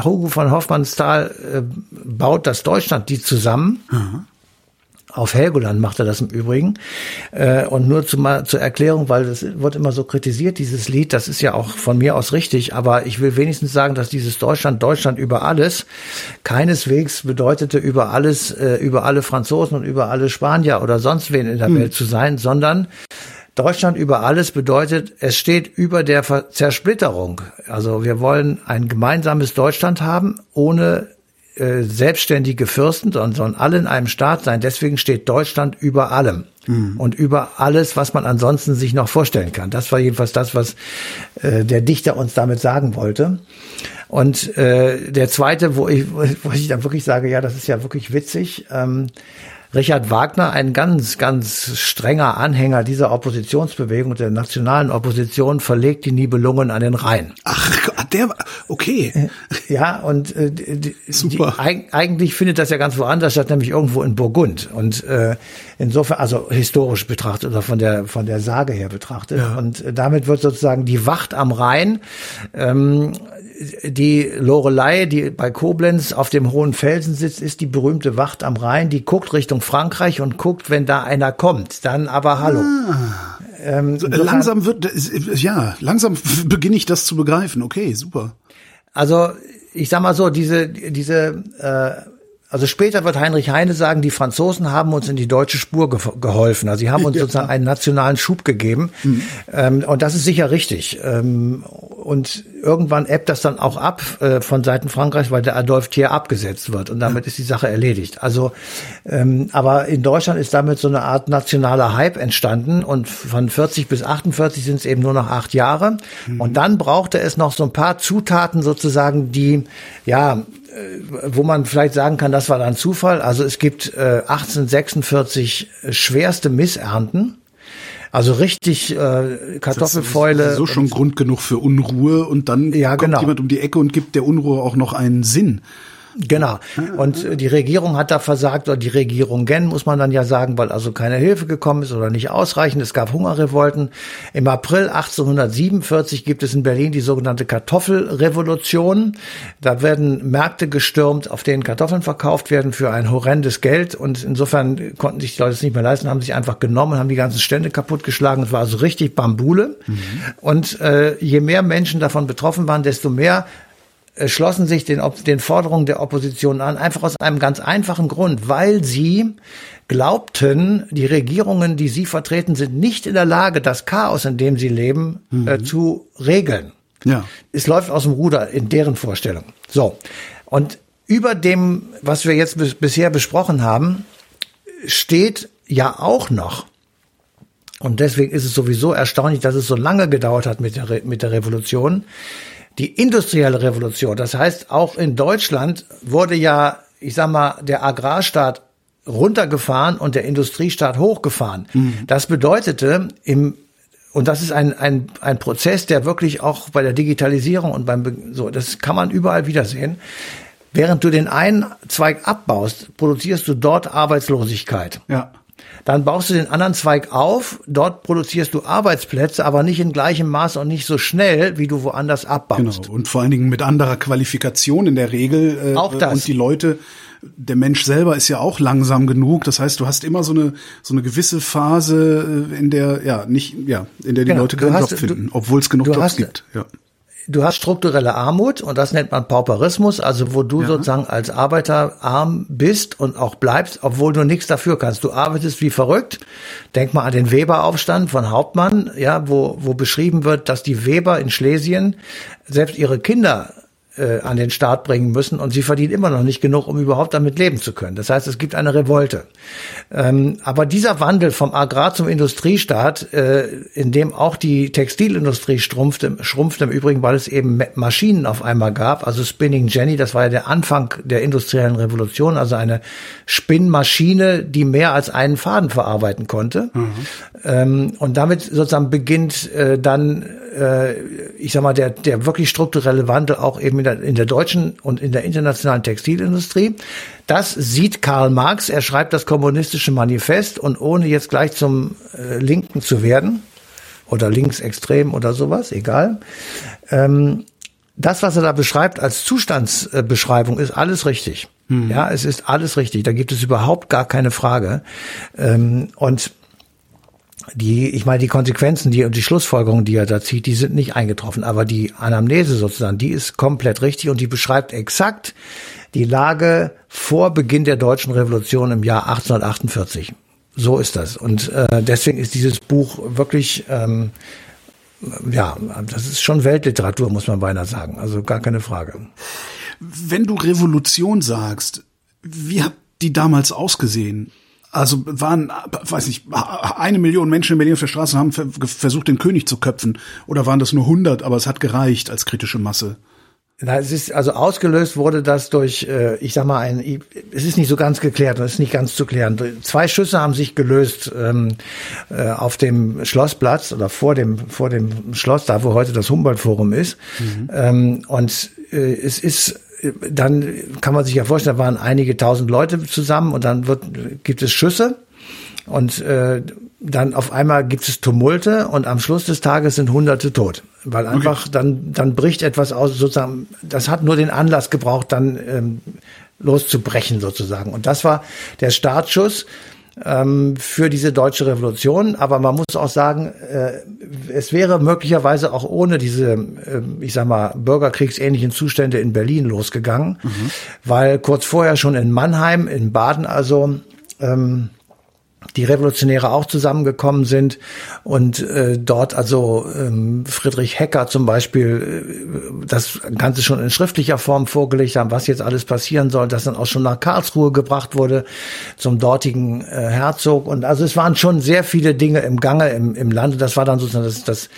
[0.03, 3.83] Hugo von Hoffmannsthal äh, baut das Deutschland die zusammen.
[3.91, 4.27] Mhm.
[5.15, 6.75] Auf Helgoland macht er das im Übrigen.
[7.33, 11.13] Äh, und nur zu, mal, zur Erklärung, weil das wird immer so kritisiert, dieses Lied,
[11.13, 14.39] das ist ja auch von mir aus richtig, aber ich will wenigstens sagen, dass dieses
[14.39, 15.87] Deutschland, Deutschland über alles,
[16.45, 21.47] keineswegs bedeutete über alles, äh, über alle Franzosen und über alle Spanier oder sonst wen
[21.47, 21.79] in der hm.
[21.79, 22.89] Welt zu sein, sondern
[23.55, 27.43] Deutschland über alles bedeutet, es steht über der Zersplitterung.
[27.69, 31.09] Also wir wollen ein gemeinsames Deutschland haben, ohne
[31.57, 34.61] äh, selbstständige Fürsten, sondern sollen alle in einem Staat sein.
[34.61, 36.99] Deswegen steht Deutschland über allem mhm.
[36.99, 39.71] und über alles, was man ansonsten sich noch vorstellen kann.
[39.71, 40.77] Das war jedenfalls das, was
[41.43, 43.39] äh, der Dichter uns damit sagen wollte.
[44.09, 47.83] Und äh, der zweite, wo ich, wo ich dann wirklich sage, ja, das ist ja
[47.83, 48.67] wirklich witzig.
[48.71, 49.09] Ähm,
[49.75, 56.71] Richard Wagner, ein ganz, ganz strenger Anhänger dieser Oppositionsbewegung, der nationalen Opposition, verlegt die Nibelungen
[56.71, 57.33] an den Rhein.
[57.45, 58.29] Ach, der,
[58.69, 59.31] okay.
[59.69, 61.55] Ja, und äh, die, Super.
[61.59, 64.69] Die, eigentlich findet das ja ganz woanders statt, nämlich irgendwo in Burgund.
[64.73, 65.37] Und äh,
[65.79, 69.39] insofern, also historisch betrachtet oder von der von der Sage her betrachtet.
[69.39, 69.57] Ja.
[69.57, 72.01] Und äh, damit wird sozusagen die Wacht am Rhein
[72.55, 73.13] ähm,
[73.85, 78.57] die Lorelei, die bei Koblenz auf dem hohen Felsen sitzt, ist die berühmte Wacht am
[78.57, 78.89] Rhein.
[78.89, 82.61] Die guckt Richtung Frankreich und guckt, wenn da einer kommt, dann aber Hallo.
[82.61, 83.32] Ah.
[83.63, 84.91] Ähm, so, langsam wird,
[85.41, 87.63] ja, langsam beginne ich das zu begreifen.
[87.63, 88.37] Okay, super.
[88.93, 89.31] Also
[89.73, 92.11] ich sag mal so, diese diese äh,
[92.53, 95.99] also später wird Heinrich Heine sagen, die Franzosen haben uns in die deutsche Spur ge
[96.21, 96.69] geholfen.
[96.69, 97.23] Also sie haben uns ja.
[97.23, 98.91] sozusagen einen nationalen Schub gegeben.
[99.05, 99.23] Mhm.
[99.51, 101.01] Ähm, und das ist sicher richtig.
[101.03, 105.89] Ähm, und irgendwann ebbt das dann auch ab äh, von Seiten Frankreichs, weil der Adolf
[105.89, 106.91] Thier abgesetzt wird.
[106.91, 107.29] Und damit ja.
[107.29, 108.23] ist die Sache erledigt.
[108.23, 108.53] Also,
[109.07, 112.85] ähm, aber in Deutschland ist damit so eine Art nationaler Hype entstanden.
[112.85, 115.97] Und von 40 bis 48 sind es eben nur noch acht Jahre.
[116.27, 116.41] Mhm.
[116.43, 119.65] Und dann brauchte es noch so ein paar Zutaten sozusagen, die,
[120.05, 120.43] ja,
[121.27, 123.21] wo man vielleicht sagen kann, das war dann Zufall.
[123.21, 127.39] Also es gibt äh, 1846 schwerste Missernten.
[128.11, 130.43] Also richtig äh, Kartoffelfäule.
[130.43, 133.21] Das ist so schon Grund genug für Unruhe und dann ja, kommt genau.
[133.21, 135.63] jemand um die Ecke und gibt der Unruhe auch noch einen Sinn.
[136.17, 136.59] Genau.
[136.97, 140.71] Und die Regierung hat da versagt, oder die Regierungen, muss man dann ja sagen, weil
[140.71, 142.83] also keine Hilfe gekommen ist oder nicht ausreichend.
[142.83, 143.91] Es gab Hungerrevolten.
[144.33, 149.17] Im April 1847 gibt es in Berlin die sogenannte Kartoffelrevolution.
[149.61, 153.95] Da werden Märkte gestürmt, auf denen Kartoffeln verkauft werden für ein horrendes Geld.
[153.95, 157.09] Und insofern konnten sich die Leute es nicht mehr leisten, haben sich einfach genommen, haben
[157.09, 158.45] die ganzen Stände kaputtgeschlagen.
[158.45, 159.77] Es war also richtig Bambule.
[159.87, 159.99] Mhm.
[160.41, 163.47] Und äh, je mehr Menschen davon betroffen waren, desto mehr
[164.27, 168.85] schlossen sich den, den Forderungen der Opposition an, einfach aus einem ganz einfachen Grund, weil
[168.85, 169.35] sie
[169.89, 174.59] glaubten, die Regierungen, die sie vertreten, sind nicht in der Lage, das Chaos, in dem
[174.59, 175.49] sie leben, mhm.
[175.49, 176.73] äh, zu regeln.
[177.05, 177.25] Ja.
[177.53, 179.45] Es läuft aus dem Ruder in deren Vorstellung.
[179.69, 179.99] So.
[180.45, 184.05] Und über dem, was wir jetzt bis, bisher besprochen haben,
[184.87, 186.67] steht ja auch noch,
[187.81, 191.03] und deswegen ist es sowieso erstaunlich, dass es so lange gedauert hat mit der, Re
[191.05, 192.05] mit der Revolution,
[192.79, 194.17] die industrielle Revolution.
[194.17, 198.63] Das heißt, auch in Deutschland wurde ja, ich sag mal, der Agrarstaat
[199.07, 201.67] runtergefahren und der Industriestaat hochgefahren.
[201.73, 201.99] Mhm.
[202.07, 203.55] Das bedeutete im
[204.13, 208.35] und das ist ein, ein, ein Prozess, der wirklich auch bei der Digitalisierung und beim,
[208.35, 209.97] so, das kann man überall wiedersehen.
[210.75, 215.01] Während du den einen Zweig abbaust, produzierst du dort Arbeitslosigkeit.
[215.09, 215.33] Ja.
[215.85, 220.29] Dann baust du den anderen Zweig auf, dort produzierst du Arbeitsplätze, aber nicht in gleichem
[220.29, 222.85] Maß und nicht so schnell, wie du woanders abbaust.
[222.85, 222.95] Genau.
[222.95, 225.73] Und vor allen Dingen mit anderer Qualifikation in der Regel.
[225.75, 226.13] Äh, auch das.
[226.13, 226.79] Und die Leute,
[227.23, 229.45] der Mensch selber ist ja auch langsam genug.
[229.45, 233.27] Das heißt, du hast immer so eine so eine gewisse Phase, äh, in der ja
[233.27, 234.43] nicht ja in der die genau.
[234.43, 236.45] Leute keinen hast, Job finden, obwohl es genug Jobs hast, gibt.
[236.55, 236.65] Ja
[237.29, 240.69] du hast strukturelle Armut und das nennt man Pauperismus, also wo du ja.
[240.69, 245.05] sozusagen als Arbeiter arm bist und auch bleibst, obwohl du nichts dafür kannst.
[245.05, 246.21] Du arbeitest wie verrückt.
[246.75, 251.21] Denk mal an den Weberaufstand von Hauptmann, ja, wo, wo beschrieben wird, dass die Weber
[251.21, 251.97] in Schlesien
[252.47, 253.55] selbst ihre Kinder
[253.97, 257.13] äh, an den Start bringen müssen und sie verdienen immer noch nicht genug, um überhaupt
[257.13, 257.95] damit leben zu können.
[257.95, 259.25] Das heißt, es gibt eine Revolte.
[259.91, 266.17] Ähm, aber dieser Wandel vom Agrar zum Industriestaat, äh, in dem auch die Textilindustrie schrumpfte,
[266.23, 270.25] schrumpfte im Übrigen, weil es eben Maschinen auf einmal gab, also Spinning Jenny, das war
[270.25, 272.81] ja der Anfang der industriellen Revolution, also eine
[273.27, 276.71] Spinnmaschine, die mehr als einen Faden verarbeiten konnte.
[276.73, 276.93] Mhm.
[277.45, 280.23] Ähm, und damit sozusagen beginnt äh, dann,
[280.57, 280.95] äh,
[281.39, 284.79] ich sag mal, der, der wirklich strukturelle Wandel auch eben in der, in der deutschen
[284.83, 286.77] und in der internationalen Textilindustrie.
[287.27, 288.69] Das sieht Karl Marx.
[288.69, 293.43] Er schreibt das kommunistische Manifest und ohne jetzt gleich zum äh, Linken zu werden
[294.07, 296.21] oder linksextrem oder sowas, egal.
[296.91, 297.45] Ähm,
[297.97, 301.49] das, was er da beschreibt als Zustandsbeschreibung, ist alles richtig.
[301.69, 301.91] Hm.
[301.91, 303.03] Ja, es ist alles richtig.
[303.03, 304.83] Da gibt es überhaupt gar keine Frage.
[305.37, 306.33] Ähm, und
[307.55, 310.75] die, ich meine, die Konsequenzen, die und die Schlussfolgerungen, die er da zieht, die sind
[310.75, 311.45] nicht eingetroffen.
[311.45, 315.35] Aber die Anamnese sozusagen, die ist komplett richtig und die beschreibt exakt
[315.95, 320.15] die Lage vor Beginn der deutschen Revolution im Jahr 1848.
[320.55, 321.17] So ist das.
[321.17, 324.11] Und äh, deswegen ist dieses Buch wirklich, ähm,
[325.31, 327.99] ja, das ist schon Weltliteratur, muss man beinahe sagen.
[327.99, 329.07] Also gar keine Frage.
[329.81, 331.83] Wenn du Revolution sagst,
[332.23, 334.31] wie hat die damals ausgesehen?
[334.73, 339.19] Also waren, weiß nicht, eine Million Menschen in Berlin auf der Straße haben versucht, den
[339.19, 339.99] König zu köpfen.
[340.27, 342.97] Oder waren das nur 100, aber es hat gereicht als kritische Masse?
[343.61, 347.57] Na, es ist also ausgelöst wurde das durch, äh, ich sag mal, ein, es ist
[347.59, 349.39] nicht so ganz geklärt, es ist nicht ganz zu klären.
[349.63, 351.57] Zwei Schüsse haben sich gelöst ähm,
[352.11, 356.73] äh, auf dem Schlossplatz oder vor dem vor dem Schloss, da wo heute das Humboldt-Forum
[356.73, 356.97] ist.
[357.21, 357.51] Mhm.
[357.53, 362.51] Ähm, und äh, es ist dann kann man sich ja vorstellen, da waren einige tausend
[362.51, 363.83] Leute zusammen und dann wird,
[364.25, 364.97] gibt es Schüsse
[365.67, 366.43] und äh,
[366.81, 371.07] dann auf einmal gibt es Tumulte und am Schluss des Tages sind Hunderte tot, weil
[371.07, 371.51] einfach okay.
[371.53, 373.49] dann dann bricht etwas aus sozusagen.
[373.63, 375.81] Das hat nur den Anlass gebraucht, dann ähm,
[376.39, 378.25] loszubrechen sozusagen und das war
[378.61, 379.47] der Startschuss
[380.05, 382.15] ähm, für diese deutsche Revolution.
[382.15, 383.81] Aber man muss auch sagen, äh,
[384.33, 390.19] es wäre möglicherweise auch ohne diese, äh, ich sag mal, bürgerkriegsähnlichen Zustände in Berlin losgegangen,
[390.23, 390.51] mhm.
[390.85, 393.81] weil kurz vorher schon in Mannheim, in Baden also,
[394.21, 394.71] ähm,
[395.57, 397.59] die Revolutionäre auch zusammengekommen sind
[398.05, 404.19] und äh, dort also ähm, Friedrich Hecker zum Beispiel äh, das Ganze schon in schriftlicher
[404.19, 407.97] Form vorgelegt haben, was jetzt alles passieren soll, das dann auch schon nach Karlsruhe gebracht
[407.97, 408.25] wurde
[408.77, 412.95] zum dortigen äh, Herzog und also es waren schon sehr viele Dinge im Gange im,
[412.95, 413.37] im Lande.
[413.37, 414.49] Das war dann sozusagen das, das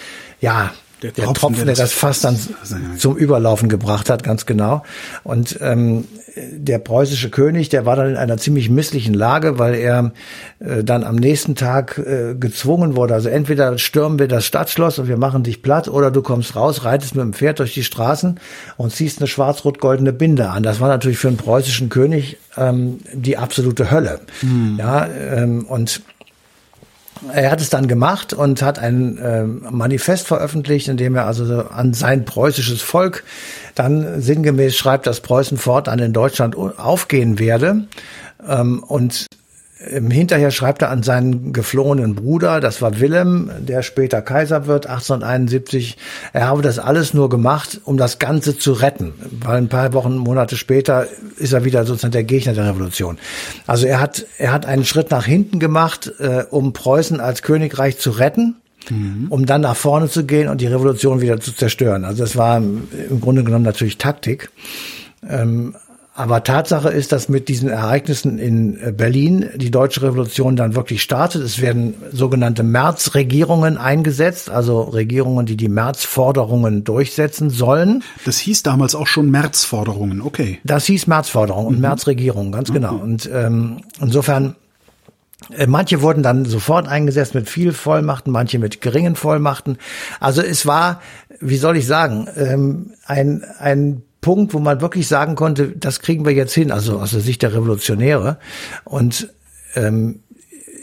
[0.40, 0.70] ja
[1.04, 2.38] der, der Tropfen, Tropfen, der, das Fass dann
[2.98, 4.82] zum Überlaufen gebracht hat, ganz genau.
[5.22, 6.04] Und ähm,
[6.36, 10.12] der preußische König, der war dann in einer ziemlich misslichen Lage, weil er
[10.60, 13.14] äh, dann am nächsten Tag äh, gezwungen wurde.
[13.14, 16.84] Also entweder stürmen wir das Stadtschloss und wir machen dich platt, oder du kommst raus,
[16.84, 18.40] reitest mit dem Pferd durch die Straßen
[18.78, 20.62] und ziehst eine schwarz-rot-goldene Binde an.
[20.62, 24.20] Das war natürlich für einen preußischen König ähm, die absolute Hölle.
[24.40, 24.76] Mhm.
[24.78, 26.00] Ja, ähm, und
[27.32, 31.66] er hat es dann gemacht und hat ein äh, Manifest veröffentlicht, in dem er also
[31.68, 33.24] an sein preußisches Volk
[33.74, 37.86] dann sinngemäß schreibt, dass Preußen fortan in Deutschland aufgehen werde.
[38.46, 39.26] Ähm, und
[39.90, 45.96] Hinterher schreibt er an seinen geflohenen Bruder, das war Willem, der später Kaiser wird, 1871.
[46.32, 49.12] Er habe das alles nur gemacht, um das Ganze zu retten,
[49.44, 51.06] weil ein paar Wochen, Monate später
[51.36, 53.18] ist er wieder sozusagen der Gegner der Revolution.
[53.66, 57.98] Also er hat, er hat einen Schritt nach hinten gemacht, äh, um Preußen als Königreich
[57.98, 58.56] zu retten.
[58.90, 59.28] Mhm.
[59.30, 62.04] um dann nach vorne zu gehen und die Revolution wieder zu zerstören.
[62.04, 64.50] Also das war im Grunde genommen natürlich Taktik.
[65.26, 65.74] Ähm,
[66.16, 71.02] aber Tatsache ist, dass mit diesen Ereignissen in äh, Berlin die deutsche Revolution dann wirklich
[71.02, 71.42] startet.
[71.42, 78.04] Es werden sogenannte Märzregierungen eingesetzt, also Regierungen, die die Märzforderungen durchsetzen sollen.
[78.24, 80.60] Das hieß damals auch schon Märzforderungen, okay.
[80.62, 81.80] Das hieß Märzforderungen und mhm.
[81.80, 82.94] Märzregierungen, ganz genau.
[82.94, 83.00] Mhm.
[83.00, 84.54] Und ähm, insofern
[85.50, 89.78] äh, Manche wurden dann sofort eingesetzt mit viel Vollmachten, manche mit geringen Vollmachten.
[90.20, 91.02] Also es war,
[91.40, 96.24] wie soll ich sagen, ähm, ein, ein Punkt, wo man wirklich sagen konnte, das kriegen
[96.24, 98.38] wir jetzt hin, also aus der Sicht der Revolutionäre.
[98.84, 99.28] Und
[99.74, 100.20] ähm,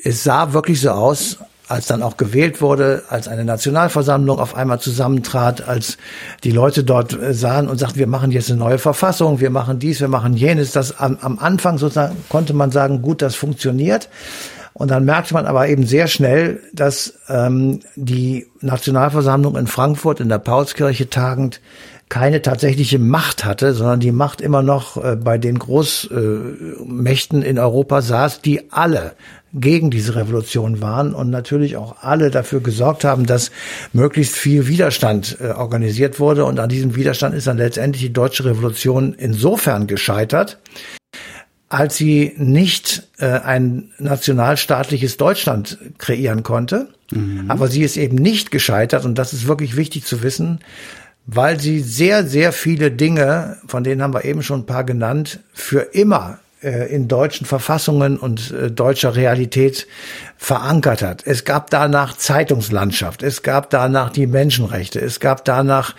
[0.04, 4.80] es sah wirklich so aus, als dann auch gewählt wurde, als eine Nationalversammlung auf einmal
[4.80, 5.98] zusammentrat, als
[6.44, 9.80] die Leute dort äh, sahen und sagten, wir machen jetzt eine neue Verfassung, wir machen
[9.80, 10.72] dies, wir machen jenes.
[10.72, 14.08] Das am, am Anfang sozusagen konnte man sagen, gut, das funktioniert.
[14.74, 20.30] Und dann merkte man aber eben sehr schnell, dass ähm, die Nationalversammlung in Frankfurt in
[20.30, 21.60] der Paulskirche tagend
[22.12, 28.02] keine tatsächliche Macht hatte, sondern die Macht immer noch äh, bei den Großmächten in Europa
[28.02, 29.14] saß, die alle
[29.54, 33.50] gegen diese Revolution waren und natürlich auch alle dafür gesorgt haben, dass
[33.94, 36.44] möglichst viel Widerstand äh, organisiert wurde.
[36.44, 40.60] Und an diesem Widerstand ist dann letztendlich die deutsche Revolution insofern gescheitert,
[41.70, 46.90] als sie nicht äh, ein nationalstaatliches Deutschland kreieren konnte.
[47.12, 47.46] Mhm.
[47.48, 50.60] Aber sie ist eben nicht gescheitert, und das ist wirklich wichtig zu wissen,
[51.26, 55.40] weil sie sehr, sehr viele Dinge, von denen haben wir eben schon ein paar genannt,
[55.54, 59.88] für immer äh, in deutschen Verfassungen und äh, deutscher Realität
[60.38, 61.26] verankert hat.
[61.26, 65.96] Es gab danach Zeitungslandschaft, es gab danach die Menschenrechte, es gab danach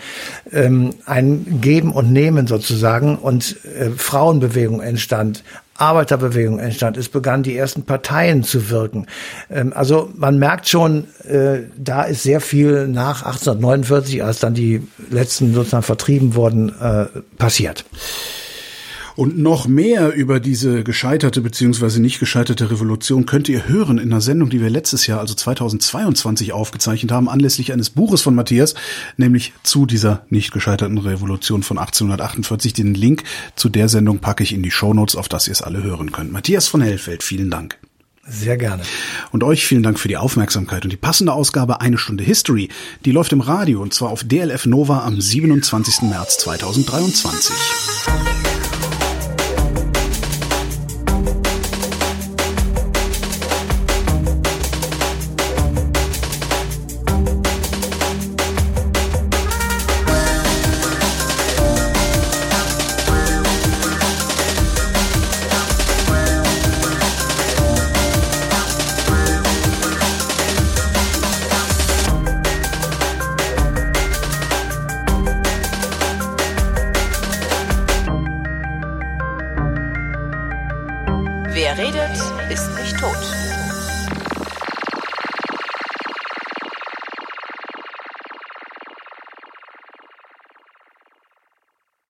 [0.53, 5.43] ähm, ein Geben und Nehmen sozusagen und äh, Frauenbewegung entstand,
[5.77, 6.97] Arbeiterbewegung entstand.
[6.97, 9.07] Es begannen die ersten Parteien zu wirken.
[9.51, 14.83] Ähm, also man merkt schon, äh, da ist sehr viel nach 1849, als dann die
[15.11, 17.07] letzten sozusagen vertrieben wurden, äh,
[17.39, 17.85] passiert.
[19.17, 24.21] Und noch mehr über diese gescheiterte beziehungsweise nicht gescheiterte Revolution könnt ihr hören in einer
[24.21, 28.75] Sendung, die wir letztes Jahr, also 2022, aufgezeichnet haben, anlässlich eines Buches von Matthias,
[29.17, 32.73] nämlich zu dieser nicht gescheiterten Revolution von 1848.
[32.73, 35.83] Den Link zu der Sendung packe ich in die Shownotes, auf das ihr es alle
[35.83, 36.33] hören könnt.
[36.33, 37.79] Matthias von Hellfeld, vielen Dank.
[38.25, 38.85] Sehr gerne.
[39.33, 42.69] Und euch vielen Dank für die Aufmerksamkeit und die passende Ausgabe Eine Stunde History.
[43.05, 46.03] Die läuft im Radio und zwar auf DLF Nova am 27.
[46.03, 47.53] März 2023.